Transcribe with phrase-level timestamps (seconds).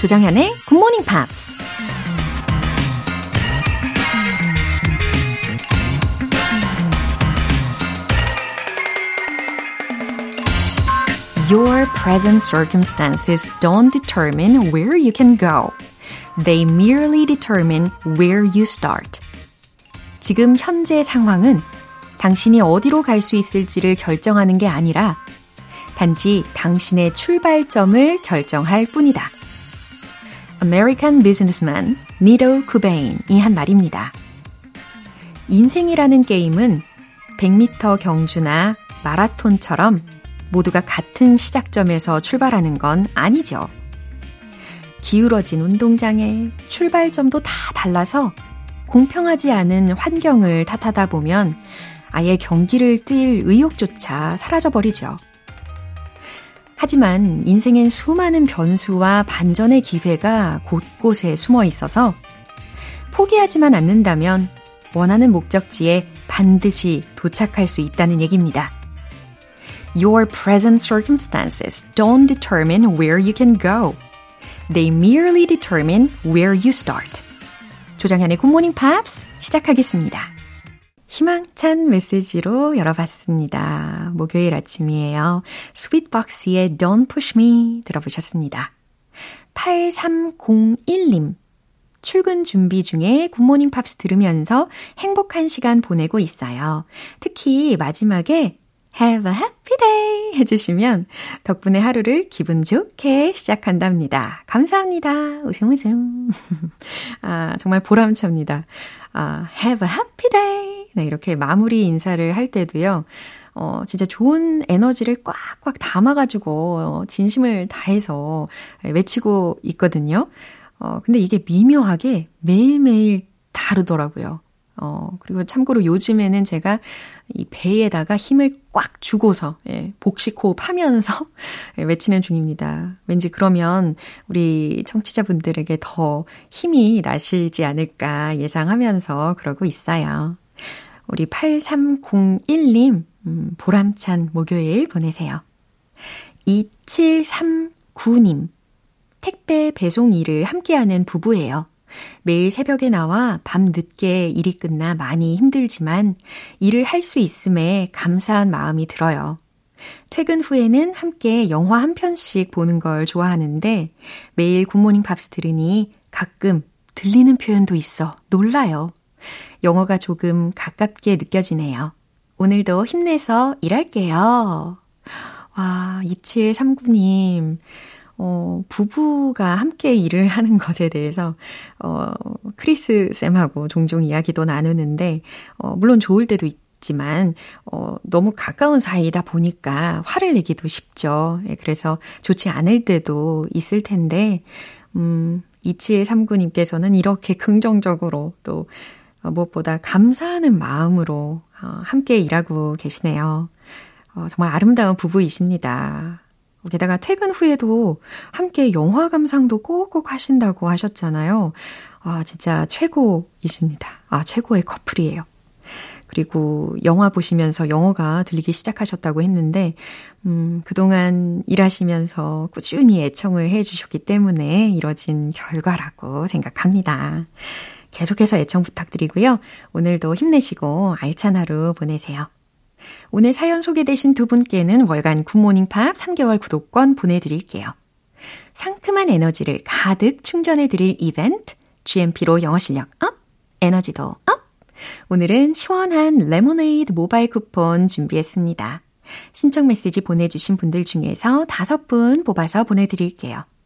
[0.00, 1.52] 조정현의 굿모닝 팝스.
[11.50, 15.70] Your present circumstances don't determine where you can go.
[16.42, 19.20] They merely determine where you start.
[20.20, 21.60] 지금 현재 상황은
[22.16, 25.18] 당신이 어디로 갈 수 있을지를 결정하는 게 아니라
[25.94, 29.39] 단지 당신의 출발점을 결정할 뿐이다.
[30.62, 34.12] American businessman Nido Kubain이 한 말입니다.
[35.48, 36.82] 인생이라는 게임은
[37.38, 40.00] 100m 경주나 마라톤처럼
[40.50, 43.68] 모두가 같은 시작점에서 출발하는 건 아니죠.
[45.00, 48.32] 기울어진 운동장에 출발점도 다 달라서
[48.86, 51.56] 공평하지 않은 환경을 탓하다 보면
[52.10, 55.16] 아예 경기를 뛸 의욕조차 사라져버리죠.
[56.82, 62.14] 하지만 인생엔 수많은 변수와 반전의 기회가 곳곳에 숨어 있어서
[63.10, 64.48] 포기하지만 않는다면
[64.94, 68.72] 원하는 목적지에 반드시 도착할 수 있다는 얘기입니다.
[69.94, 73.94] Your present circumstances don't determine where you can go.
[74.72, 77.20] They merely determine where you start.
[77.98, 80.39] 조정현의 굿모닝 팝스 시작하겠습니다.
[81.10, 84.12] 희망찬 메시지로 열어봤습니다.
[84.14, 85.42] 목요일 아침이에요.
[85.74, 88.70] 스윗박스의 Don't Push Me 들어보셨습니다.
[89.54, 91.34] 8301님.
[92.00, 94.68] 출근 준비 중에 굿모닝 팝스 들으면서
[95.00, 96.84] 행복한 시간 보내고 있어요.
[97.18, 98.58] 특히 마지막에
[99.00, 101.06] Have a happy day 해주시면
[101.42, 104.44] 덕분에 하루를 기분 좋게 시작한답니다.
[104.46, 105.10] 감사합니다.
[105.42, 106.30] 웃음 웃음.
[107.22, 108.64] 아, 정말 보람찹니다.
[109.12, 110.69] 아, have a happy day.
[110.94, 113.04] 네, 이렇게 마무리 인사를 할 때도요.
[113.54, 118.48] 어, 진짜 좋은 에너지를 꽉꽉 담아가지고, 어, 진심을 다해서
[118.84, 120.28] 외치고 있거든요.
[120.78, 124.40] 어, 근데 이게 미묘하게 매일매일 다르더라고요.
[124.82, 126.78] 어, 그리고 참고로 요즘에는 제가
[127.34, 131.26] 이 배에다가 힘을 꽉 주고서, 예, 복식 호흡 하면서
[131.78, 132.96] 예, 외치는 중입니다.
[133.06, 133.94] 왠지 그러면
[134.26, 140.36] 우리 청취자분들에게 더 힘이 나시지 않을까 예상하면서 그러고 있어요.
[141.12, 145.40] 우리 8301님, 음, 보람찬 목요일 보내세요.
[146.46, 148.48] 2739님,
[149.20, 151.66] 택배 배송 일을 함께하는 부부예요.
[152.22, 156.14] 매일 새벽에 나와 밤 늦게 일이 끝나 많이 힘들지만
[156.60, 159.38] 일을 할 수 있음에 감사한 마음이 들어요.
[160.10, 163.90] 퇴근 후에는 함께 영화 한 편씩 보는 걸 좋아하는데
[164.34, 166.62] 매일 굿모닝 팝스 들으니 가끔
[166.94, 168.92] 들리는 표현도 있어 놀라요.
[169.62, 171.92] 영어가 조금 가깝게 느껴지네요.
[172.38, 174.78] 오늘도 힘내서 일할게요.
[175.56, 177.58] 와, 2739님.
[178.22, 181.36] 어, 부부가 함께 일을 하는 것에 대해서,
[181.78, 182.12] 어,
[182.56, 185.22] 크리스 쌤하고 종종 이야기도 나누는데,
[185.56, 187.34] 어, 물론 좋을 때도 있지만,
[187.64, 191.40] 어, 너무 가까운 사이다 보니까 화를 내기도 쉽죠.
[191.48, 194.42] 예, 그래서 좋지 않을 때도 있을 텐데,
[194.96, 198.66] 음, 2739님께서는 이렇게 긍정적으로 또, 어,
[199.22, 203.48] 무엇보다 감사하는 마음으로 어, 함께 일하고 계시네요.
[204.14, 206.20] 어, 정말 아름다운 부부이십니다.
[206.70, 208.00] 게다가 퇴근 후에도
[208.32, 211.52] 함께 영화 감상도 꼭꼭 하신다고 하셨잖아요.
[212.02, 213.88] 아, 진짜 최고이십니다.
[214.08, 215.24] 아, 최고의 커플이에요.
[216.06, 219.74] 그리고 영화 보시면서 영어가 들리기 시작하셨다고 했는데,
[220.26, 227.26] 음, 그동안 일하시면서 꾸준히 애청을 해 주셨기 때문에 이뤄진 결과라고 생각합니다.
[227.90, 229.40] 계속해서 애청 부탁드리고요.
[229.72, 232.28] 오늘도 힘내시고 알찬 하루 보내세요.
[233.10, 237.74] 오늘 사연 소개되신 두 분께는 월간 굿모닝 팝 3개월 구독권 보내드릴게요.
[238.54, 243.16] 상큼한 에너지를 가득 충전해드릴 이벤트, GMP로 영어 실력 up,
[243.60, 244.40] 에너지도 up!
[245.08, 248.82] 오늘은 시원한 레모네이드 모바일 쿠폰 준비했습니다.
[249.32, 253.44] 신청 메시지 보내주신 분들 중에서 다섯 분 뽑아서 보내드릴게요.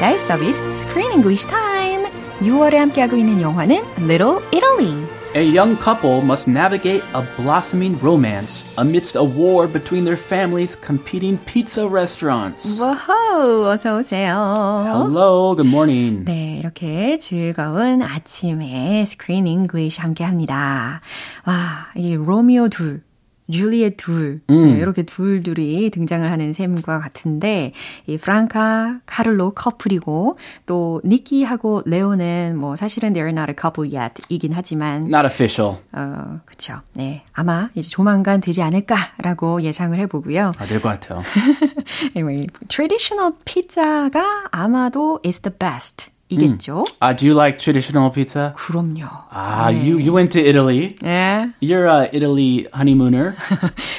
[0.00, 2.06] 배달 서비스 Screen English Time.
[2.40, 5.06] 6월에 함께하고 있는 영화는 Little Italy.
[5.34, 11.38] A young couple must navigate a blossoming romance amidst a war between their family's competing
[11.44, 12.80] pizza restaurants.
[12.80, 14.82] 와우, 어서 오세요.
[14.86, 16.24] Hello, good morning.
[16.24, 21.00] 네, 이렇게 즐거운 아침에 스크린 잉글리쉬 함께 합니다.
[21.46, 23.02] 와, 이 로미오 둘.
[23.51, 24.63] 줄리엣 둘, 음.
[24.63, 27.73] 네, 이렇게 둘둘이 등장을 하는 셈과 같은데,
[28.07, 34.53] 이 프랑카, 카를로 커플이고, 또 니키하고 레오는 뭐 사실은 they're not a couple yet 이긴
[34.53, 35.77] 하지만, not official.
[35.91, 36.81] 어, 그쵸.
[36.93, 37.23] 네.
[37.33, 40.51] 아마 이제 조만간 되지 않을까라고 예상을 해보고요.
[40.57, 41.23] 아, 될것 같아요.
[42.15, 46.09] anyway, traditional 피자가 아마도 is the best.
[46.31, 46.85] 이겠죠.
[46.87, 46.97] Mm.
[47.01, 48.53] Uh, do you like traditional pizza?
[48.55, 49.03] 그럼요.
[49.31, 49.83] Ah, 네.
[49.83, 50.95] you you went to Italy.
[51.01, 51.51] 네.
[51.61, 53.35] You're a Italy honeymooner.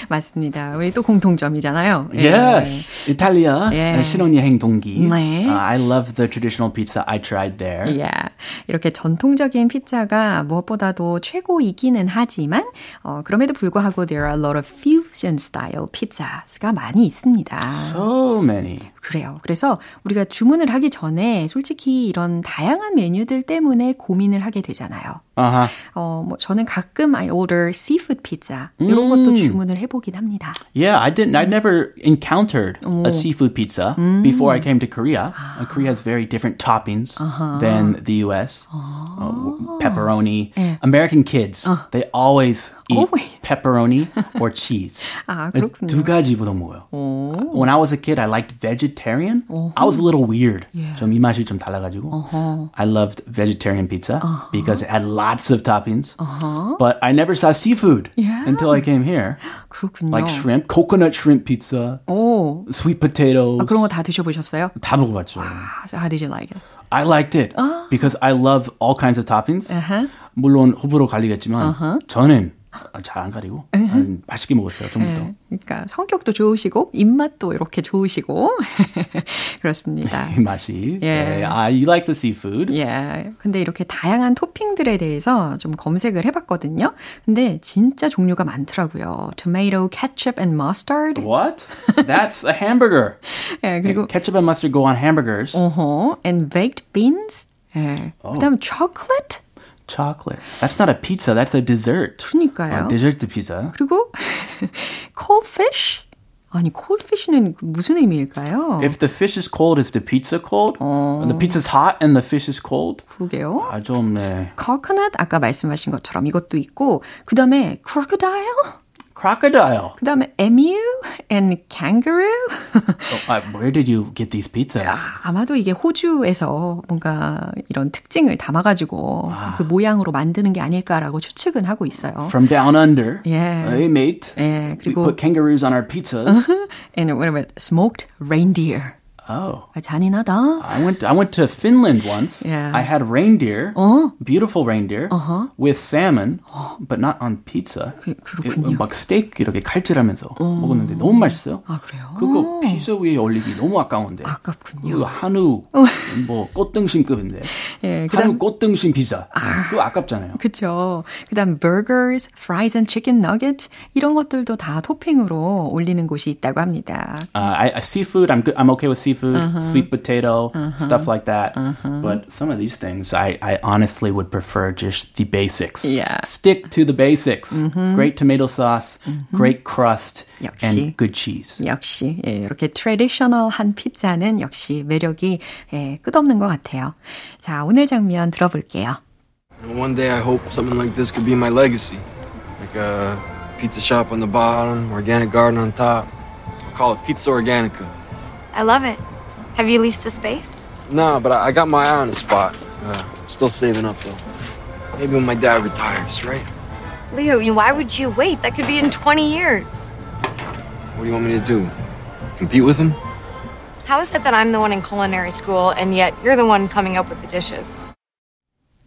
[0.08, 0.76] 맞습니다.
[0.76, 2.08] 우리 또 공통점이잖아요.
[2.14, 2.88] Yes.
[3.06, 3.12] 네.
[3.12, 4.02] 이탈리아 예.
[4.02, 4.98] 신혼여행 동기.
[5.00, 5.46] 네.
[5.46, 7.86] Uh, I love the traditional pizza I tried there.
[7.86, 8.30] Yeah.
[8.66, 12.64] 이렇게 전통적인 피자가 무엇보다도 최고이기는 하지만
[13.02, 17.60] 어, 그럼에도 불구하고 there are a lot of fusion style pizzas가 많이 있습니다.
[17.92, 18.78] So many.
[19.02, 19.38] 그래요.
[19.42, 25.20] 그래서 우리가 주문을 하기 전에 솔직히 이런 다양한 메뉴들 때문에 고민을 하게 되잖아요.
[25.37, 25.69] Uh-huh.
[25.93, 30.51] 어, 뭐 저는 가끔 I order seafood pizza 이런 것도 주문을 해보긴 합니다.
[30.73, 31.35] Yeah, I didn't.
[31.35, 33.05] I never encountered 오.
[33.05, 34.23] a seafood pizza 음.
[34.23, 35.33] before I came to Korea.
[35.37, 37.59] Uh, Korea has very different toppings uh-huh.
[37.59, 38.65] than the U.S.
[38.73, 40.53] Uh, pepperoni.
[40.57, 40.79] 네.
[40.81, 41.85] American kids, 어.
[41.91, 43.29] they always eat always.
[43.45, 44.09] pepperoni
[44.41, 45.05] or cheese.
[45.27, 45.85] 아, 그렇군요.
[45.87, 46.87] 두 가지 보통 먹어요.
[46.91, 47.53] 오.
[47.53, 49.43] When I was a kid, I liked vegetarian.
[49.49, 49.69] Uh-huh.
[49.77, 50.65] I was a little weird.
[50.73, 50.97] Yeah.
[50.97, 52.09] 좀 입맛이 좀 달라가지고.
[52.09, 52.69] Uh-huh.
[52.73, 54.49] I loved vegetarian pizza uh-huh.
[54.51, 56.15] because it had lots of toppings.
[56.19, 56.75] Uh-huh.
[56.79, 58.45] But I never saw seafood yeah.
[58.47, 59.37] until I came here.
[59.69, 60.11] 그렇군요.
[60.11, 62.63] Like shrimp, coconut shrimp pizza, 오.
[62.71, 63.59] sweet potatoes.
[63.61, 64.71] 아, 그런 거 다 드셔보셨어요?
[64.81, 65.41] 다 먹어봤죠.
[65.87, 66.61] So how did you like it?
[66.91, 67.85] I liked it uh.
[67.89, 69.69] because I love all kinds of toppings.
[69.69, 70.07] Uh-huh.
[70.35, 71.99] 물론 호불호 갈리겠지만 uh-huh.
[72.07, 72.51] 저는
[73.02, 73.64] 잘 안 가리고
[74.26, 75.20] 맛있게 먹었어요 전부터.
[75.22, 78.50] 네, 그러니까 성격도 좋으시고 입맛도 이렇게 좋으시고
[79.60, 80.28] 그렇습니다.
[80.38, 80.98] 맛이.
[81.02, 81.44] 예.
[81.44, 82.74] 아, you like the seafood?
[82.76, 83.30] 예.
[83.38, 86.94] 근데 이렇게 다양한 토핑들에 대해서 좀 검색을 해봤거든요.
[87.24, 89.30] 근데 진짜 종류가 많더라고요.
[89.36, 91.20] Tomato, ketchup and mustard.
[91.20, 91.66] What?
[92.06, 93.16] That's a hamburger.
[93.64, 95.54] 예, 그리고 ketchup and mustard go on hamburgers.
[95.56, 96.16] Uh-huh.
[96.24, 97.46] And baked beans.
[97.76, 98.12] 예.
[98.22, 98.34] Oh.
[98.38, 99.40] 그다음 chocolate.
[99.86, 100.40] Chocolate.
[100.60, 101.34] That's not a pizza.
[101.34, 102.24] That's a dessert.
[102.24, 102.84] 그러니까요.
[102.84, 103.72] 어, 디저트 피자.
[103.74, 104.10] 그리고
[105.18, 106.02] cold fish.
[106.54, 108.80] 아니, cold fish는 무슨 의미일까요?
[108.82, 110.76] If the fish is cold, is the pizza cold?
[110.80, 111.24] 어...
[111.26, 113.02] The pizza's hot and the fish is cold?
[113.08, 113.68] 그러게요.
[113.70, 114.52] 아, 좀, 네.
[114.62, 118.81] coconut, 아까 말씀하신 것처럼 이것도 있고, 그 다음에 crocodile?
[119.22, 119.90] Crocodile.
[119.96, 120.76] 그 다음에 emu
[121.30, 122.26] and kangaroo.
[122.74, 124.84] oh, uh, where did you get these pizzas?
[124.86, 129.54] 아, 아마도 이게 호주에서 뭔가 이런 특징을 담아가지고 아.
[129.56, 132.12] 그 모양으로 만드는 게 아닐까라고 추측은 하고 있어요.
[132.26, 133.20] From down under.
[133.26, 133.36] 예.
[133.38, 134.34] Hey mate.
[134.38, 134.76] 예.
[134.82, 136.48] 그리고 we put kangaroos on our pizzas.
[136.96, 138.96] and what about smoked reindeer?
[139.28, 139.70] Oh.
[139.80, 140.32] 잔인하다.
[140.62, 142.42] I went I went to Finland once.
[142.44, 142.72] Yeah.
[142.74, 144.10] I had reindeer, 어?
[144.22, 145.48] beautiful reindeer uh-huh.
[145.56, 146.40] with salmon,
[146.80, 147.94] but not on pizza.
[148.00, 148.76] 그, 그렇군요.
[148.76, 150.44] 막 스테이크 이렇게 칼질하면서 어.
[150.60, 151.62] 먹었는데 너무 맛있어요.
[151.66, 152.14] 아, 그래요?
[152.18, 154.24] 그거 피자 위에 올리기 너무 아까운데.
[154.26, 154.98] 아깝군요.
[154.98, 155.62] 그 한우
[156.26, 157.42] 뭐 꽃등심급인데.
[157.84, 159.28] 예, 그다음, 한우 꽃등심 피자.
[159.32, 160.34] 아, 그거 아깝잖아요.
[160.38, 161.04] 그렇죠.
[161.28, 167.14] 그다음 burgers, fries and chicken nuggets 이런 것들도 다 토핑으로 올리는 곳이 있다고 합니다.
[167.36, 169.11] Uh, I, I seafood I'm good, I'm okay with seafood.
[169.11, 169.61] seafood, uh-huh.
[169.61, 170.77] sweet potato, uh-huh.
[170.77, 171.55] stuff like that.
[171.57, 172.01] Uh-huh.
[172.01, 175.85] But some of these things, I, I honestly would prefer just the basics.
[175.85, 176.23] Yeah.
[176.25, 177.57] Stick to the basics.
[177.95, 178.99] Great tomato sauce,
[179.33, 180.63] great crust, 역시.
[180.63, 181.61] and good cheese.
[181.65, 185.39] 역시 예, 이렇게 트레디셔널한 피자는 역시 매력이
[185.73, 186.93] 예, 끝없는 것 같아요.
[187.39, 188.97] 자, 오늘 장면 들어볼게요.
[189.63, 191.97] One day I hope something like this could be my legacy.
[192.59, 193.17] Like a
[193.59, 196.07] pizza shop on the bottom, organic garden on top.
[196.65, 197.89] I'll call it Pizza Organica.
[198.52, 198.98] I love it.
[199.54, 200.66] Have you leased a space?
[200.90, 202.56] No, but I, got my eye on a spot.
[202.82, 204.16] Uh, still saving up though.
[204.98, 206.46] Maybe when my dad retires, right?
[207.12, 208.42] Leo, why would you wait?
[208.42, 209.88] That could be in 20 years.
[209.88, 211.68] What do you want me to do?
[212.36, 212.90] Compete with him?
[213.84, 216.68] How is it that I'm the one in culinary school and yet you're the one
[216.68, 217.78] coming up with the dishes?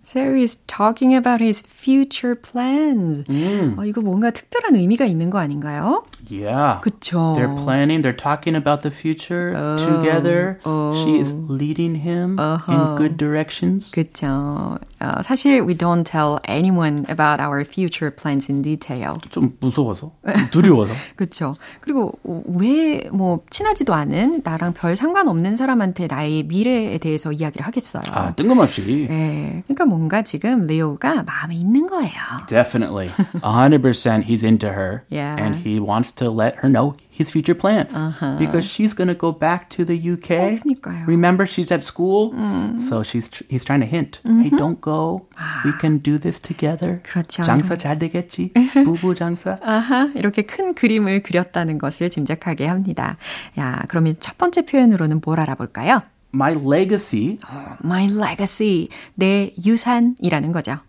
[0.05, 3.23] So he's talking about his future plans.
[3.29, 3.77] 음.
[3.79, 6.05] 어, 이거 뭔가 특별한 의미가 있는 거 아닌가요?
[6.29, 6.81] Yeah.
[6.83, 7.35] 그쵸.
[7.37, 10.59] They're planning, they're talking about the future oh, together.
[10.65, 10.95] Oh.
[10.95, 12.73] She is leading him uh-huh.
[12.73, 13.93] in good directions.
[13.93, 14.81] 그쵸.
[15.06, 19.14] 어, 사실 we don't tell anyone about our future plans in detail.
[19.30, 20.12] 좀 무서워서,
[20.52, 20.94] 두려워서.
[21.16, 21.56] 그렇죠.
[21.82, 28.04] 그리고 왜 뭐 친하지도 않은 나랑 별 상관없는 사람한테 나의 미래에 대해서 이야기를 하겠어요.
[28.12, 29.08] 아, 뜬금없이.
[29.10, 29.64] 네.
[29.68, 32.12] 그러니까 뭔가 지금 리오가 마음에 있는 거예요.
[32.48, 33.12] Definitely.
[33.42, 35.04] 100% he's into her.
[35.10, 35.36] Yeah.
[35.40, 37.96] And he wants to let her know his future plans.
[37.96, 38.36] Uh-huh.
[38.38, 40.32] Because she's going to go back to the UK.
[40.32, 41.08] 어, 그러니까요.
[41.08, 42.34] Remember, she's at school.
[42.34, 42.78] Mm.
[42.80, 44.20] So she's he's trying to hint.
[44.26, 44.42] Mm-hmm.
[44.42, 45.28] Hey, don't go.
[45.64, 47.02] We can do this together.
[47.04, 47.44] 그렇죠.
[47.44, 48.52] 장사 잘 되겠지.
[48.84, 49.58] 부부 장사.
[49.64, 53.18] 아하, 이렇게 큰 그림을 그렸다는 것을 짐작하게 합니다.
[53.58, 56.02] 야, 그러면 첫 번째 표현으로는 뭘 알아볼까요?
[56.34, 57.38] My legacy.
[57.50, 58.90] Oh, my legacy.
[59.14, 60.80] 내 유산이라는 거죠.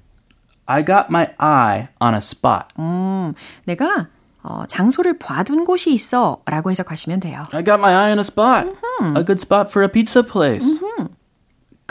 [0.66, 2.66] I got my eye on a spot.
[2.80, 4.08] 음, 내가
[4.46, 7.42] 어, 장소를 봐둔 곳이 있어 라고 해석하시면 돼요.
[7.52, 8.66] I got my eye on a spot.
[8.66, 9.16] Mm-hmm.
[9.16, 10.80] A good spot for a pizza place.
[10.80, 11.06] Mm-hmm.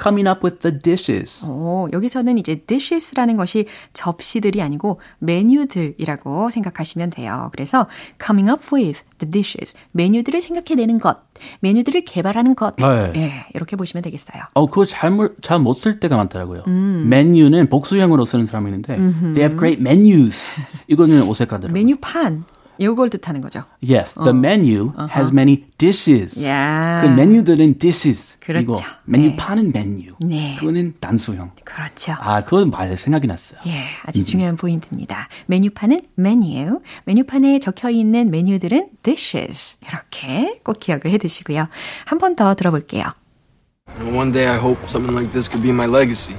[0.01, 1.45] Coming up with the dishes.
[1.47, 7.49] 오, 여기서는 이제 dishes라는 것이 접시들이 아니고 메뉴들이라고 생각하시면 돼요.
[7.53, 7.87] 그래서
[8.23, 9.75] coming up with the dishes.
[9.91, 11.19] 메뉴들을 생각해내는 것,
[11.61, 12.75] 메뉴들을 개발하는 것.
[12.77, 13.13] 네.
[13.15, 14.43] 예, 이렇게 보시면 되겠어요.
[14.53, 16.63] 어, 그거 잘못 잘못 쓸 때가 많더라고요.
[16.67, 17.07] 음.
[17.09, 19.33] 메뉴는 복수형으로 쓰는 사람이 있는데 음흠.
[19.33, 20.53] they have great menus.
[20.87, 21.73] 이거는 어색하더라고요.
[21.73, 22.45] 메뉴판.
[22.77, 23.63] 이걸 뜻하는 거죠.
[23.82, 24.34] Yes, the 어.
[24.34, 25.10] menu uh-huh.
[25.15, 26.44] has many dishes.
[26.46, 27.01] Yeah.
[27.08, 28.38] 그 메뉴들은 dishes.
[28.39, 28.63] 그렇죠.
[28.63, 29.79] 이거 메뉴판은 네.
[29.79, 30.13] 메뉴.
[30.20, 30.55] 네.
[30.60, 31.51] 그거는 단수형.
[31.63, 32.13] 그렇죠.
[32.20, 32.96] 아, 그건 맞아요.
[32.96, 33.60] 생각이 났어요.
[33.67, 34.25] 예, 아주 음.
[34.25, 35.27] 중요한 포인트입니다.
[35.48, 36.79] 메뉴판은 메뉴.
[37.05, 39.77] 메뉴판에 적혀 있는 메뉴들은 dishes.
[39.88, 41.67] 이렇게 꼭 기억을 해 두시고요.
[42.05, 43.05] 한 번 더 들어볼게요.
[44.01, 46.36] One day I hope something like this could be my legacy.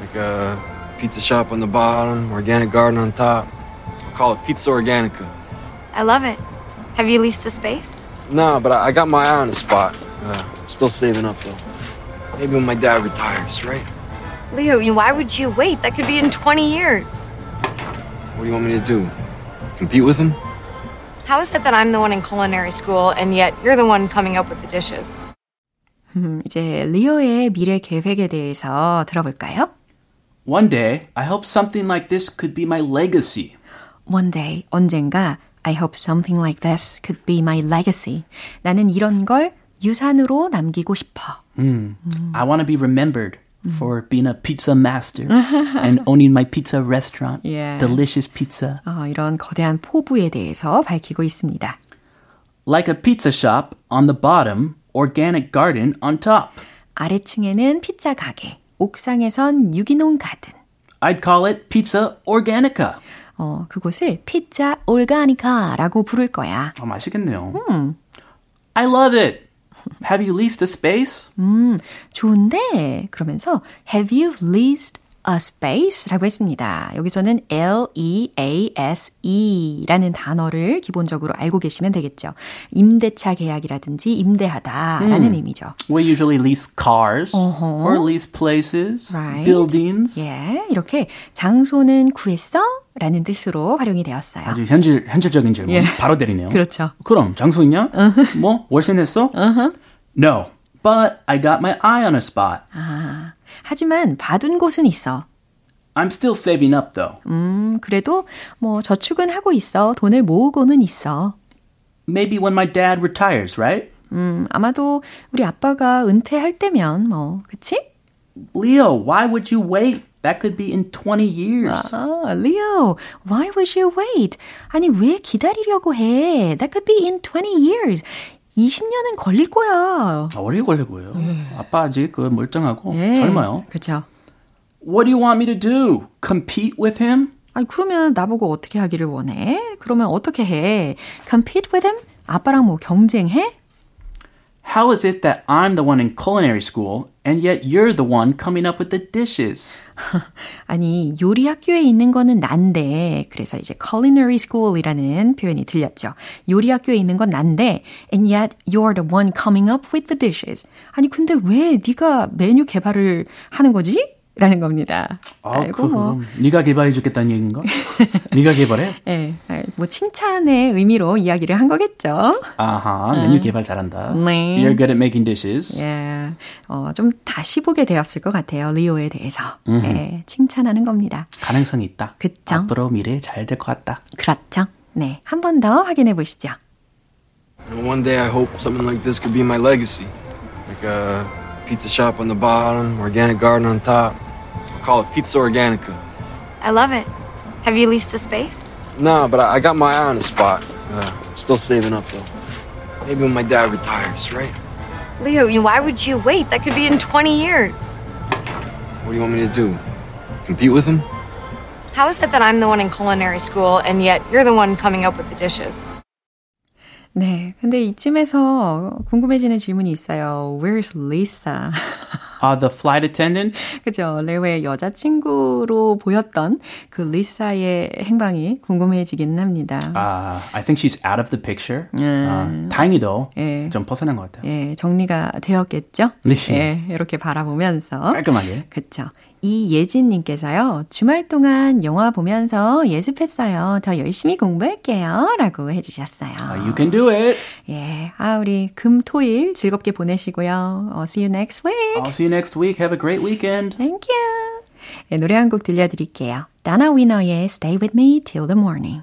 [0.00, 0.56] Like a
[0.98, 3.46] pizza shop on the bottom, organic garden on top.
[3.46, 5.28] I'll call it Pizza Organica.
[5.93, 6.39] I love it.
[6.95, 8.07] Have you leased a space?
[8.29, 9.95] No, but I, got my eye on a spot.
[10.23, 11.55] Uh, still saving up though.
[12.37, 13.85] Maybe when my dad retires, right?
[14.53, 15.81] Leo, why would you wait?
[15.81, 17.27] That could be in 20 years.
[18.35, 19.09] What do you want me to do?
[19.77, 20.33] Compete with him?
[21.25, 24.07] How is it that I'm the one in culinary school and yet you're the one
[24.07, 25.19] coming up with the dishes?
[26.45, 29.69] 이제 리오의 미래 계획에 대해서 들어볼까요?
[30.45, 33.55] One day, I hope something like this could be my legacy.
[34.05, 38.25] One day, 언젠가 I hope something like this could be my legacy.
[38.61, 41.41] 나는 이런 걸 유산으로 남기고 싶어.
[41.57, 41.95] Mm.
[42.05, 42.31] Mm.
[42.35, 43.39] I want to be remembered
[43.77, 47.41] for being a pizza master and owning my pizza restaurant.
[47.45, 47.77] Yeah.
[47.79, 48.81] Delicious pizza.
[48.85, 51.77] 어, 이런 거대한 포부에 대해서 밝히고 있습니다.
[52.65, 56.49] Like a pizza shop on the bottom, organic garden on top.
[56.95, 60.53] 아래층에는 피자 가게, 옥상에선 유기농 가든.
[61.01, 62.95] I'd call it Pizza Organica.
[63.38, 66.74] 어, 그곳을 피자 올가니카라고 부를 거야.
[66.78, 67.54] 아, 맛있겠네요.
[67.70, 67.96] 음.
[68.74, 69.48] I love it.
[70.10, 71.30] Have you leased a space?
[71.38, 71.78] 음,
[72.12, 73.62] 좋은데 그러면서
[73.94, 76.90] Have you leased a space라고 했습니다.
[76.96, 78.32] 여기서는 L-E-A-S-E라는
[80.12, 82.32] 단어를 기본적으로 알고 계시면 되겠죠.
[82.72, 85.34] 임대차 계약이라든지 임대하다라는 음.
[85.34, 85.74] 의미죠.
[85.90, 87.84] We usually lease cars uh-huh.
[87.84, 89.44] or lease places, right.
[89.44, 90.18] buildings.
[90.20, 92.62] 예, 이렇게 장소는 구했어?
[93.00, 94.44] 라는 뜻으로 활용이 되었어요.
[94.44, 95.74] 아주 현실, 현실적인 질문.
[95.74, 95.82] 예.
[95.98, 96.48] 바로 때리네요.
[96.48, 96.90] 그렇죠.
[97.04, 97.90] 그럼 장소 있냐?
[97.98, 98.40] Uh-huh.
[98.40, 99.30] 뭐 월세 냈어?
[99.34, 99.72] Uh-huh.
[100.16, 100.50] No,
[100.82, 102.62] but I got my eye on a spot.
[102.72, 103.27] 아,
[103.68, 105.26] 하지만 봐둔 곳은 있어.
[105.92, 107.20] I'm still saving up though.
[107.26, 108.24] 음, 그래도
[108.58, 109.92] 뭐 저축은 하고 있어.
[109.94, 111.34] 돈을 모으고는 있어.
[112.08, 113.90] Maybe when my dad retires, right?
[114.12, 117.92] 음, 아마도 우리 아빠가 은퇴할 때면 뭐, 그치?
[118.54, 120.02] Leo, why would you wait?
[120.22, 121.90] That could be in 20 years.
[121.92, 122.96] 아, Leo,
[123.28, 124.38] why would you wait?
[124.68, 126.56] 아니, 왜 기다리려고 해?
[126.56, 128.02] That could be in 20 years.
[128.58, 130.28] 20년은 걸릴 거야.
[130.36, 131.12] 오래 걸릴 거예요.
[131.16, 131.46] 예.
[131.56, 133.14] 아빠 아직 그 멀쩡하고 예.
[133.16, 133.64] 젊어요.
[133.68, 134.02] 그렇죠.
[134.86, 136.06] What do you want me to do?
[136.26, 137.32] Compete with him?
[137.54, 139.60] 아니 그러면 나보고 어떻게 하기를 원해?
[139.78, 140.96] 그러면 어떻게 해?
[141.28, 142.02] Compete with him?
[142.26, 143.57] 아빠랑 뭐 경쟁해?
[144.74, 148.34] How is it that I'm the one in culinary school and yet you're the one
[148.34, 149.78] coming up with the dishes?
[150.66, 156.12] 아니, 요리 학교에 있는 거는 난데, 그래서 이제 culinary school이라는 표현이 들렸죠.
[156.50, 157.82] 요리 학교에 있는 건 난데,
[158.12, 160.68] and yet you're the one coming up with the dishes.
[160.92, 164.17] 아니, 근데 왜 네가 메뉴 개발을 하는 거지?
[164.38, 165.18] 라는 겁니다.
[165.42, 166.20] 아, 아이고, 그, 뭐.
[166.38, 167.60] 네가 개발해 주겠다는 얘기인가?
[168.32, 168.94] 네가 개발해?
[169.04, 169.34] 네,
[169.76, 172.40] 뭐 칭찬의 의미로 이야기를 한 거겠죠.
[172.56, 173.40] 아하, 메뉴 음.
[173.40, 174.12] 개발 잘한다.
[174.14, 174.58] 네.
[174.62, 175.82] You're good at making dishes.
[175.82, 176.30] 예,
[176.68, 178.70] 어, 좀 다시 보게 되었을 것 같아요.
[178.70, 179.42] 리오에 대해서.
[179.68, 179.86] 음흠.
[179.86, 181.26] 네, 칭찬하는 겁니다.
[181.40, 182.14] 가능성이 있다.
[182.18, 182.54] 그쵸.
[182.54, 184.00] 앞으로 미래 잘될 것 같다.
[184.16, 184.66] 그렇죠.
[184.94, 186.50] 네, 한 번 더 확인해 보시죠.
[187.72, 190.06] One day I hope something like this could be my legacy.
[190.68, 191.24] Like a
[191.66, 194.14] pizza shop on the bottom, organic garden on top.
[194.87, 195.97] call it Pizza Organica.
[196.61, 197.07] I love it.
[197.63, 198.75] Have you leased a space?
[198.97, 200.63] Nah, but I, I got my eye on a spot.
[200.91, 202.25] Uh, still saving up though.
[203.05, 204.53] Maybe when my dad retires, right?
[205.21, 206.49] Leo, why would you wait?
[206.49, 207.95] That could be in 20 years.
[209.03, 209.77] What do you want me to do?
[210.45, 210.99] Compete with him?
[211.93, 214.75] How is it that I'm the one in culinary school and yet you're the one
[214.75, 215.87] coming up with the dishes?
[217.15, 220.57] 네, 근데 이쯤에서 궁금해지는 질문이 있어요.
[220.59, 221.71] Where's Lisa?
[222.42, 223.60] Uh, the flight attendant?
[223.84, 224.20] 그죠.
[224.22, 226.58] 레오의 여자친구로 보였던
[226.90, 229.78] 그 리사의 행방이 궁금해지긴 합니다.
[229.94, 231.86] Uh, I think she's out of the picture.
[231.98, 232.68] 음.
[232.68, 233.68] Uh, 다행히도 예.
[233.70, 234.50] 좀 벗어난 것 같아요.
[234.50, 236.10] 예, 정리가 되었겠죠?
[236.22, 236.34] 네.
[236.50, 238.00] 예, 이렇게 바라보면서.
[238.00, 238.66] 깔끔하게.
[238.70, 239.10] 그쵸.
[239.42, 243.80] 이예진님께서요, 주말 동안 영화 보면서 예습했어요.
[243.82, 245.36] 더 열심히 공부할게요.
[245.38, 246.34] 라고 해주셨어요.
[246.40, 247.36] Uh, you can do it.
[247.68, 248.12] 예.
[248.18, 250.90] 아, 우리 금, 토 일 즐겁게 보내시고요.
[250.94, 252.02] Uh, see you next week.
[252.02, 252.78] I'll see you next week.
[252.82, 253.76] Have a great weekend.
[253.76, 254.62] Thank you.
[255.12, 256.46] 예, 노래 한 곡 들려드릴게요.
[256.62, 259.02] 다나 위너의 Stay With Me Till the Morning.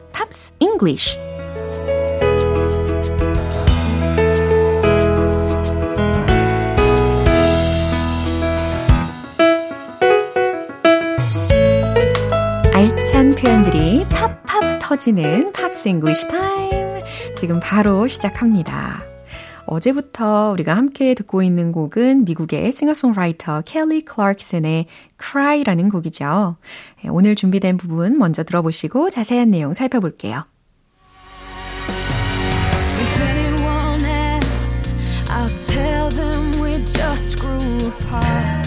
[0.31, 1.19] Pops English.
[12.73, 17.03] 알찬 표현들이 팝팝 터지는 Pops English time.
[17.35, 19.10] 지금 바로 시작합니다.
[19.71, 24.87] 어제부터 우리가 함께 듣고 있는 곡은 미국의 싱어송라이터 켈리 클락슨의
[25.17, 26.57] Cry라는 곡이죠.
[27.09, 30.43] 오늘 준비된 부분 먼저 들어보시고 자세한 내용 살펴볼게요.
[36.83, 38.60] Just grew apart.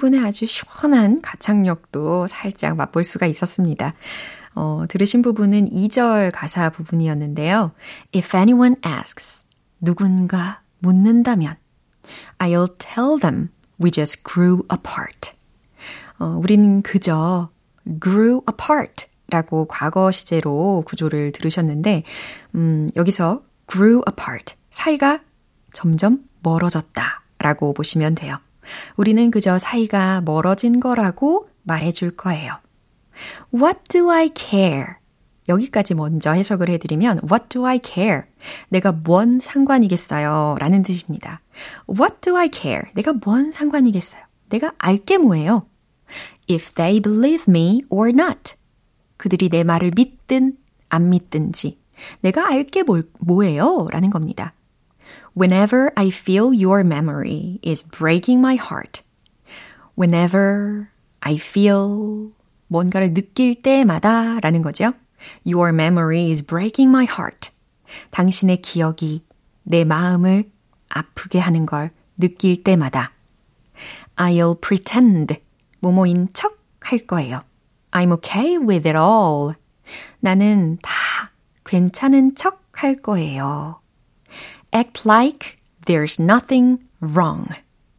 [0.00, 3.94] 부분에 아주 시원한 가창력도 살짝 맛볼 수가 있었습니다.
[4.54, 7.72] 어, 들으신 부분은 2절 가사 부분이었는데요.
[8.14, 9.44] If anyone asks,
[9.80, 11.56] 누군가 묻는다면,
[12.38, 15.32] I'll tell them we just grew apart.
[16.18, 17.50] 어, 우리는 그저
[18.02, 22.04] grew apart 라고 과거 시제로 구조를 들으셨는데,
[22.54, 25.20] 음, 여기서 grew apart, 사이가
[25.72, 28.38] 점점 멀어졌다 라고 보시면 돼요.
[28.96, 32.54] 우리는 그저 사이가 멀어진 거라고 말해줄 거예요.
[33.54, 34.86] What do I care?
[35.48, 38.22] 여기까지 먼저 해석을 해드리면 What do I care?
[38.68, 40.56] 내가 뭔 상관이겠어요?
[40.60, 41.40] 라는 뜻입니다.
[41.88, 42.82] What do I care?
[42.94, 44.22] 내가 뭔 상관이겠어요?
[44.48, 45.66] 내가 알게 뭐예요?
[46.50, 48.54] If they believe me or not.
[49.16, 50.56] 그들이 내 말을 믿든
[50.88, 51.78] 안 믿든지
[52.20, 53.86] 내가 알게 뭘, 뭐예요?
[53.90, 54.54] 라는 겁니다.
[55.40, 59.00] Whenever I feel your memory is breaking my heart.
[59.96, 60.90] Whenever
[61.22, 62.32] I feel
[62.68, 64.92] 뭔가를 느낄 때마다 라는 거죠.
[65.46, 67.48] Your memory is breaking my heart.
[68.10, 69.24] 당신의 기억이
[69.62, 70.44] 내 마음을
[70.90, 73.12] 아프게 하는 걸 느낄 때마다
[74.16, 75.40] I'll pretend
[75.78, 77.44] 모모인 척 할 거예요.
[77.92, 79.54] I'm okay with it all.
[80.18, 80.92] 나는 다
[81.64, 83.80] 괜찮은 척 할 거예요.
[84.72, 87.46] Act like there's nothing wrong.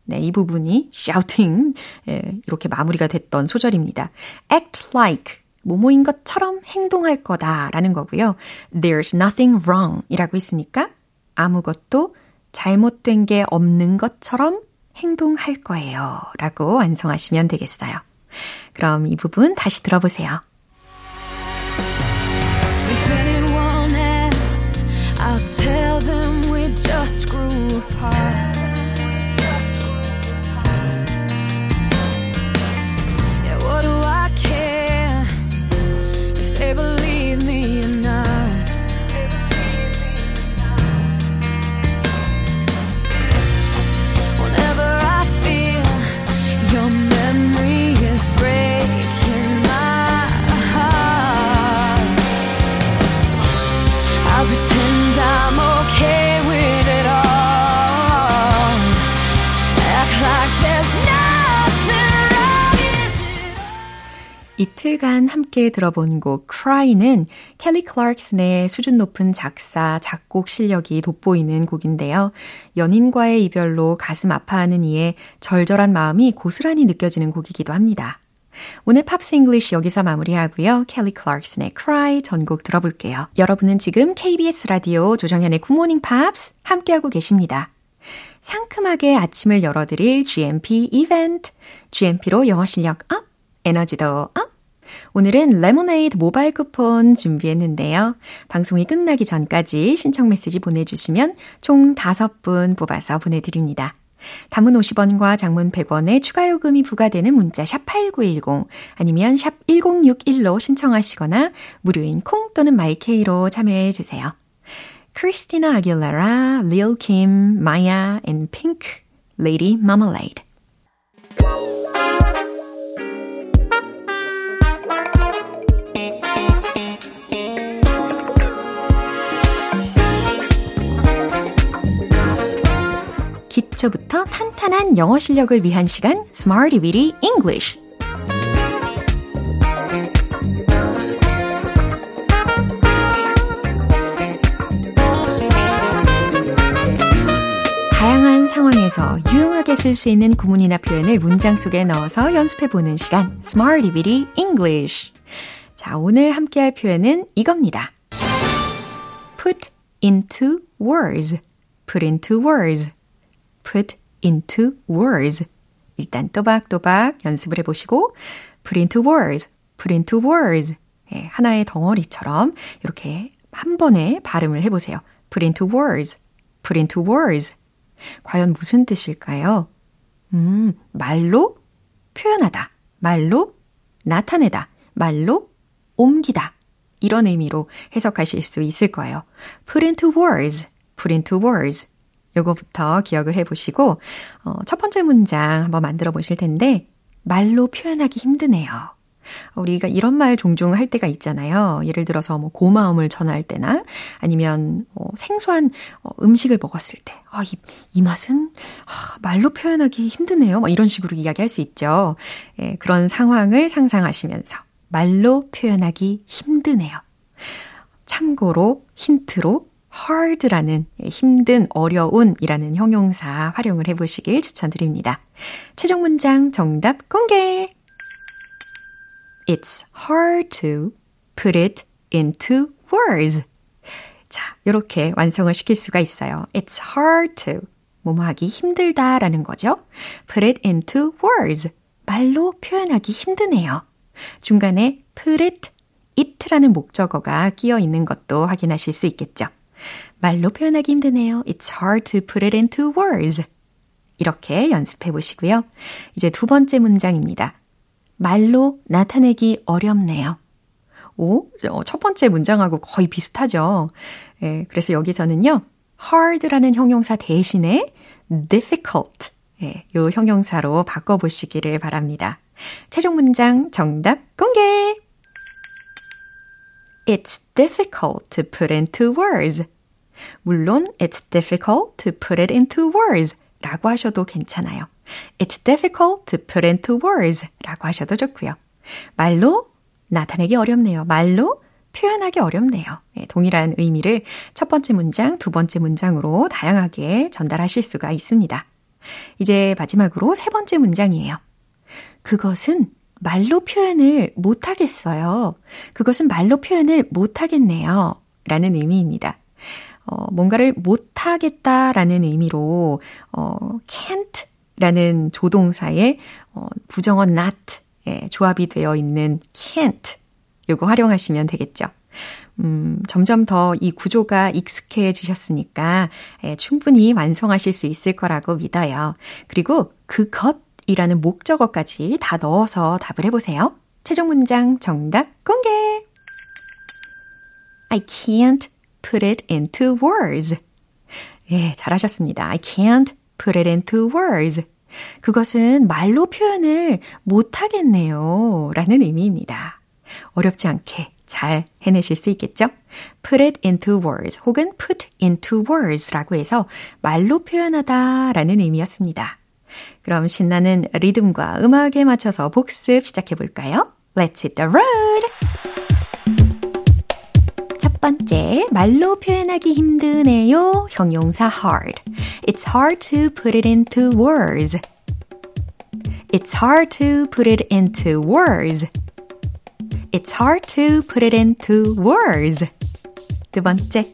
[0.05, 1.73] 네, 이 부분이 shouting
[2.07, 4.11] 예, 이렇게 마무리가 됐던 소절입니다.
[4.51, 8.35] act like 뭐뭐인 것처럼 행동할 거다라는 거고요.
[8.73, 10.89] There's nothing wrong 이라고 했으니까
[11.35, 12.15] 아무것도
[12.51, 14.61] 잘못된 게 없는 것처럼
[14.97, 16.21] 행동할 거예요.
[16.37, 17.97] 라고 완성하시면 되겠어요.
[18.73, 20.41] 그럼 이 부분 다시 들어보세요.
[27.89, 28.40] Apart.
[64.61, 67.25] 이틀간 함께 들어본 곡 Cry는
[67.57, 72.31] 켈리 클락슨의 수준 높은 작사, 작곡 실력이 돋보이는 곡인데요.
[72.77, 78.19] 연인과의 이별로 가슴 아파하는 이의 절절한 마음이 고스란히 느껴지는 곡이기도 합니다.
[78.85, 80.85] 오늘 Pops English 여기서 마무리하고요.
[80.87, 83.29] 켈리 클락슨의 Cry 전곡 들어볼게요.
[83.39, 87.71] 여러분은 지금 KBS 라디오 조정현의 굿모닝 팝스 함께하고 계십니다.
[88.41, 91.49] 상큼하게 아침을 열어드릴 GMP 이벤트.
[91.89, 93.25] GMP로 영어 실력 up,
[93.65, 94.50] 에너지도 up.
[95.13, 98.15] 오늘은 레모네이드 모바일 쿠폰 준비했는데요.
[98.47, 103.93] 방송이 끝나기 전까지 신청 메시지 보내주시면 총 5분 뽑아서 보내드립니다.
[104.51, 112.21] 단문 50원과 장문 100원의 추가 요금이 부과되는 문자 샵 8910 아니면 샵 1061로 신청하시거나 무료인
[112.21, 114.33] 콩 또는 마이케이로 참여해 주세요.
[115.13, 118.87] 크리스티나 아길레라, 릴 킴, 마야 and 핑크,
[119.37, 120.41] 레이디 마멀레이드
[133.81, 137.79] 기초부터 탄탄한 영어 실력을 위한 시간 Smarty Weedy English.
[147.91, 153.91] 다양한 상황에서 유용하게 쓸 수 있는 구문이나 표현을 문장 속에 넣어서 연습해 보는 시간 Smarty
[153.91, 155.11] Weedy English.
[155.75, 157.91] 자, 오늘 함께 할 표현은 이겁니다.
[159.41, 159.71] put
[160.03, 161.39] into words.
[161.87, 162.91] Put into words
[163.63, 165.45] put into words.
[165.97, 168.15] 일단 또박또박 연습을 해보시고
[168.63, 170.75] put into words, put into words.
[171.13, 174.99] 예, 하나의 덩어리처럼 이렇게 한 번에 발음을 해보세요.
[175.29, 176.19] put into words,
[176.63, 177.55] put into words.
[178.23, 179.67] 과연 무슨 뜻일까요?
[180.33, 181.57] 음, 말로
[182.13, 183.55] 표현하다, 말로
[184.03, 185.49] 나타내다, 말로
[185.97, 186.53] 옮기다.
[186.99, 189.23] 이런 의미로 해석하실 수 있을 거예요.
[189.65, 191.90] put into words, put into words.
[192.35, 193.99] 요거부터 기억을 해 보시고,
[194.43, 196.87] 어, 첫 번째 문장 한번 만들어 보실 텐데,
[197.23, 198.71] 말로 표현하기 힘드네요.
[199.55, 201.81] 우리가 이런 말 종종 할 때가 있잖아요.
[201.85, 203.83] 예를 들어서 뭐 고마움을 전할 때나
[204.19, 205.69] 아니면 어, 생소한
[206.03, 207.51] 어, 음식을 먹었을 때, 아, 이,
[207.93, 208.51] 이 맛은
[208.85, 210.59] 아, 말로 표현하기 힘드네요.
[210.59, 212.15] 뭐 이런 식으로 이야기할 수 있죠.
[212.59, 214.57] 예, 그런 상황을 상상하시면서
[214.89, 216.97] 말로 표현하기 힘드네요.
[218.05, 225.21] 참고로 힌트로 hard라는 힘든, 어려운이라는 형용사 활용을 해보시길 추천드립니다.
[225.75, 227.73] 최종 문장 정답 공개!
[229.47, 230.91] It's hard to
[231.35, 233.43] put it into words.
[234.29, 236.45] 자, 이렇게 완성을 시킬 수가 있어요.
[236.53, 237.61] It's hard to.
[238.03, 239.77] 뭐뭐 하기 힘들다라는 거죠.
[240.31, 241.69] put it into words.
[242.05, 243.83] 말로 표현하기 힘드네요.
[244.41, 245.69] 중간에 put it,
[246.17, 249.47] it라는 목적어가 끼어 있는 것도 확인하실 수 있겠죠.
[250.21, 251.43] 말로 표현하기 힘드네요.
[251.47, 253.43] It's hard to put it into words.
[254.17, 255.63] 이렇게 연습해 보시고요.
[256.15, 257.55] 이제 두 번째 문장입니다.
[258.17, 260.37] 말로 나타내기 어렵네요.
[261.17, 261.49] 오,
[261.85, 263.89] 첫 번째 문장하고 거의 비슷하죠.
[264.43, 265.61] 예, 그래서 여기서는요,
[265.99, 267.91] hard라는 형용사 대신에
[268.47, 269.29] difficult,
[269.63, 272.39] 예, 요 형용사로 바꿔보시기를 바랍니다.
[272.91, 274.95] 최종 문장 정답 공개!
[277.07, 279.63] It's difficult to put into words.
[280.43, 284.87] 물론 it's difficult to put it into words 라고 하셔도 괜찮아요.
[285.37, 288.53] It's difficult to put into words 라고 하셔도 좋고요.
[289.15, 289.67] 말로
[290.09, 291.05] 나타내기 어렵네요.
[291.05, 291.61] 말로
[291.93, 292.85] 표현하기 어렵네요.
[293.15, 294.21] 네, 동일한 의미를
[294.53, 298.65] 첫 번째 문장, 두 번째 문장으로 다양하게 전달하실 수가 있습니다.
[299.39, 301.37] 이제 마지막으로 세 번째 문장이에요.
[302.21, 305.55] 그것은 말로 표현을 못하겠어요.
[305.93, 308.15] 그것은 말로 표현을 못하겠네요.
[308.45, 309.37] 라는 의미입니다.
[310.05, 316.17] 어, 뭔가를 못하겠다라는 의미로, 어, can't 라는 조동사의
[316.53, 320.17] 어, 부정어 not 예, 조합이 되어 있는 can't
[320.69, 321.85] 요거 활용하시면 되겠죠.
[322.59, 326.09] 음, 점점 더 이 구조가 익숙해지셨으니까
[326.43, 329.13] 예, 충분히 완성하실 수 있을 거라고 믿어요.
[329.47, 333.75] 그리고 그것이라는 목적어까지 다 넣어서 답을 해보세요.
[334.03, 335.69] 최종 문장 정답 공개!
[337.89, 338.67] I can't
[339.01, 340.55] put it into words.
[341.51, 342.47] 예, 잘하셨습니다.
[342.49, 344.63] I can't put it into words.
[345.21, 348.71] 그것은 말로 표현을 못하겠네요.
[348.75, 349.81] 라는 의미입니다.
[350.33, 352.67] 어렵지 않게 잘 해내실 수 있겠죠?
[353.23, 356.67] put it into words 혹은 put into words라고 해서
[357.01, 359.37] 말로 표현하다 라는 의미였습니다.
[360.01, 363.93] 그럼 신나는 리듬과 음악에 맞춰서 복습 시작해 볼까요?
[364.15, 365.50] Let's hit the road!
[368.00, 370.86] 첫 번째, 말로 표현하기 힘드네요.
[370.90, 372.00] 형용사 hard.
[372.46, 374.78] It's hard to put it into words.
[376.32, 378.86] It's hard to put it into words.
[380.12, 382.64] It's hard to put it into words.
[383.52, 384.04] 두 번째,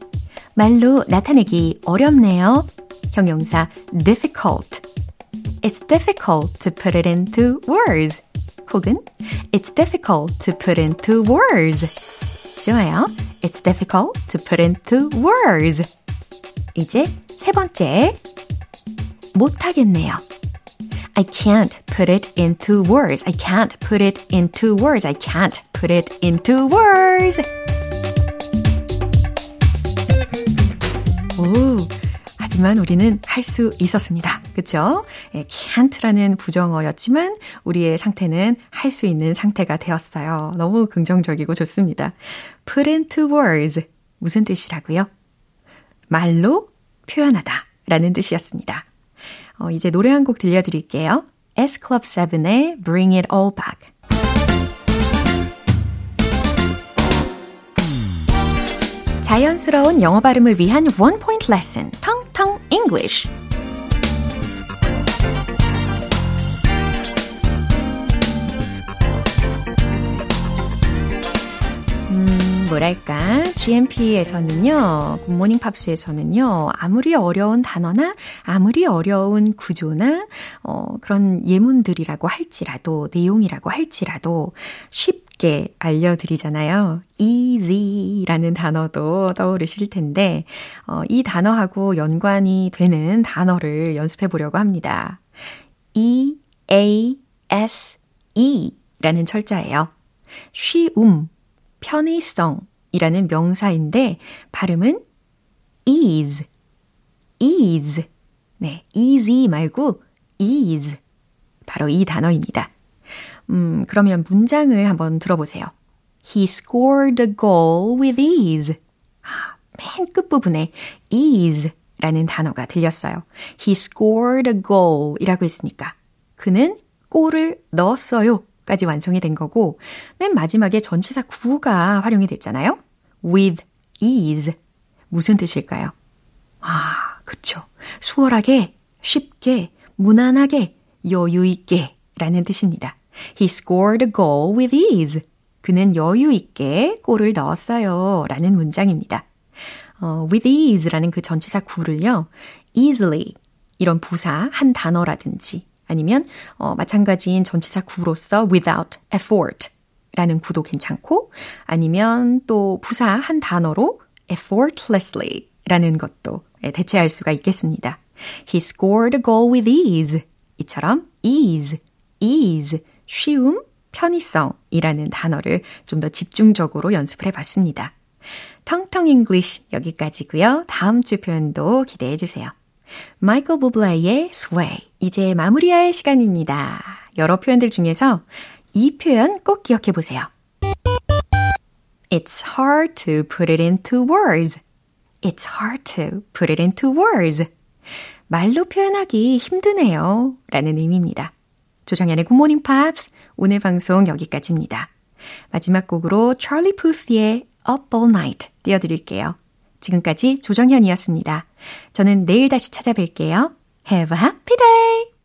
[0.55, 2.65] 말로 나타내기 어렵네요.
[3.13, 3.69] 형용사
[4.03, 4.81] difficult.
[5.61, 8.23] It's difficult to put it into words.
[8.73, 8.97] 혹은
[9.51, 11.85] It's difficult to put into words.
[12.63, 13.05] 좋아요.
[13.47, 15.97] It's difficult to put into words.
[16.75, 18.15] 이제 세 번째.
[19.35, 20.17] 못하겠네요.
[21.15, 23.23] I can't put it into words.
[23.27, 25.05] I can't put it into words.
[25.05, 27.39] I can't put it into words.
[32.58, 34.42] 하지만 우리는 할 수 있었습니다.
[34.52, 35.04] 그쵸?
[35.36, 40.54] 예, can't라는 부정어였지만 우리의 상태는 할 수 있는 상태가 되었어요.
[40.56, 42.14] 너무 긍정적이고 좋습니다.
[42.66, 43.88] put into words.
[44.18, 45.06] 무슨 뜻이라고요?
[46.08, 46.70] 말로
[47.06, 47.52] 표현하다
[47.86, 48.86] 라는 뜻이었습니다.
[49.60, 51.26] 어, 이제 노래 한 곡 들려드릴게요.
[51.56, 53.92] S Club 7의 Bring It All Back.
[59.22, 62.17] 자연스러운 영어 발음을 위한 원 포인트 레슨, 텅
[62.88, 63.28] 텅 English.
[72.68, 80.26] 뭐랄까, GMP에서는요, 굿모닝 팝스에서는요, 아무리 어려운 단어나, 아무리 어려운 구조나,
[80.62, 84.52] 어, 그런 예문들이라고 할지라도, 내용이라고 할지라도,
[84.90, 87.02] 쉽 게 알려드리잖아요.
[87.18, 90.44] easy라는 단어도 떠오르실 텐데,
[90.86, 95.20] 어, 이 단어하고 연관이 되는 단어를 연습해 보려고 합니다.
[95.94, 96.36] E,
[96.70, 97.18] A,
[97.50, 97.98] S,
[98.34, 99.88] E 라는 철자예요.
[100.52, 101.28] 쉬움,
[101.80, 102.60] 편의성
[102.92, 104.18] 이라는 명사인데
[104.52, 105.00] 발음은
[105.84, 106.46] ease,
[107.38, 108.04] ease.
[108.58, 110.02] 네, easy 말고
[110.38, 110.98] ease.
[111.66, 112.70] 바로 이 단어입니다.
[113.50, 115.66] 음, 그러면 문장을 한번 들어보세요.
[116.24, 118.76] He scored a goal with ease.
[119.22, 120.72] 아, 맨 끝부분에
[121.10, 123.22] ease 라는 단어가 들렸어요.
[123.60, 125.94] He scored a goal 이라고 했으니까
[126.36, 129.80] 그는 골을 넣었어요 까지 완성이 된 거고
[130.18, 132.78] 맨 마지막에 전치사 구가 활용이 됐잖아요.
[133.24, 133.64] with
[134.00, 134.54] ease
[135.08, 135.90] 무슨 뜻일까요?
[136.60, 137.62] 아, 그쵸.
[138.00, 140.76] 수월하게, 쉽게, 무난하게,
[141.10, 142.97] 여유 있게 라는 뜻입니다.
[143.40, 145.22] He scored a goal with ease.
[145.60, 148.26] 그는 여유 있게 골을 넣었어요.
[148.28, 149.24] 라는 문장입니다.
[150.00, 152.28] 어, with ease라는 그 전치사 구를요,
[152.72, 153.34] easily
[153.78, 156.24] 이런 부사 한 단어라든지 아니면
[156.56, 159.68] 어, 마찬가지인 전치사 구로서 without effort
[160.14, 161.32] 라는 구도 괜찮고
[161.64, 164.00] 아니면 또 부사 한 단어로
[164.30, 167.98] effortlessly 라는 것도 대체할 수가 있겠습니다.
[168.48, 170.22] He scored a goal with ease.
[170.58, 171.78] 이처럼 ease,
[172.20, 177.94] ease, 쉬움, 편의성이라는 단어를 좀 더 집중적으로 연습을 해봤습니다.
[178.64, 180.64] 텅텅 English 여기까지고요.
[180.68, 182.50] 다음 주 표현도 기대해 주세요.
[183.18, 184.78] 마이클 부블레의 Sway.
[185.00, 186.82] 이제 마무리할 시간입니다.
[187.16, 188.22] 여러 표현들 중에서
[188.74, 190.22] 이 표현 꼭 기억해 보세요.
[192.10, 194.60] It's hard to put it into words.
[195.22, 197.44] It's hard to put it into words.
[198.28, 200.34] 말로 표현하기 힘드네요.
[200.48, 201.32] 라는 의미입니다.
[201.88, 204.90] 조정현의 굿모닝 팝스 오늘 방송 여기까지입니다.
[205.50, 209.36] 마지막 곡으로 찰리 푸스의 Up All Night 띄워드릴게요.
[209.80, 211.46] 지금까지 조정현이었습니다.
[211.94, 213.54] 저는 내일 다시 찾아뵐게요.
[213.90, 215.07] Have a happy day!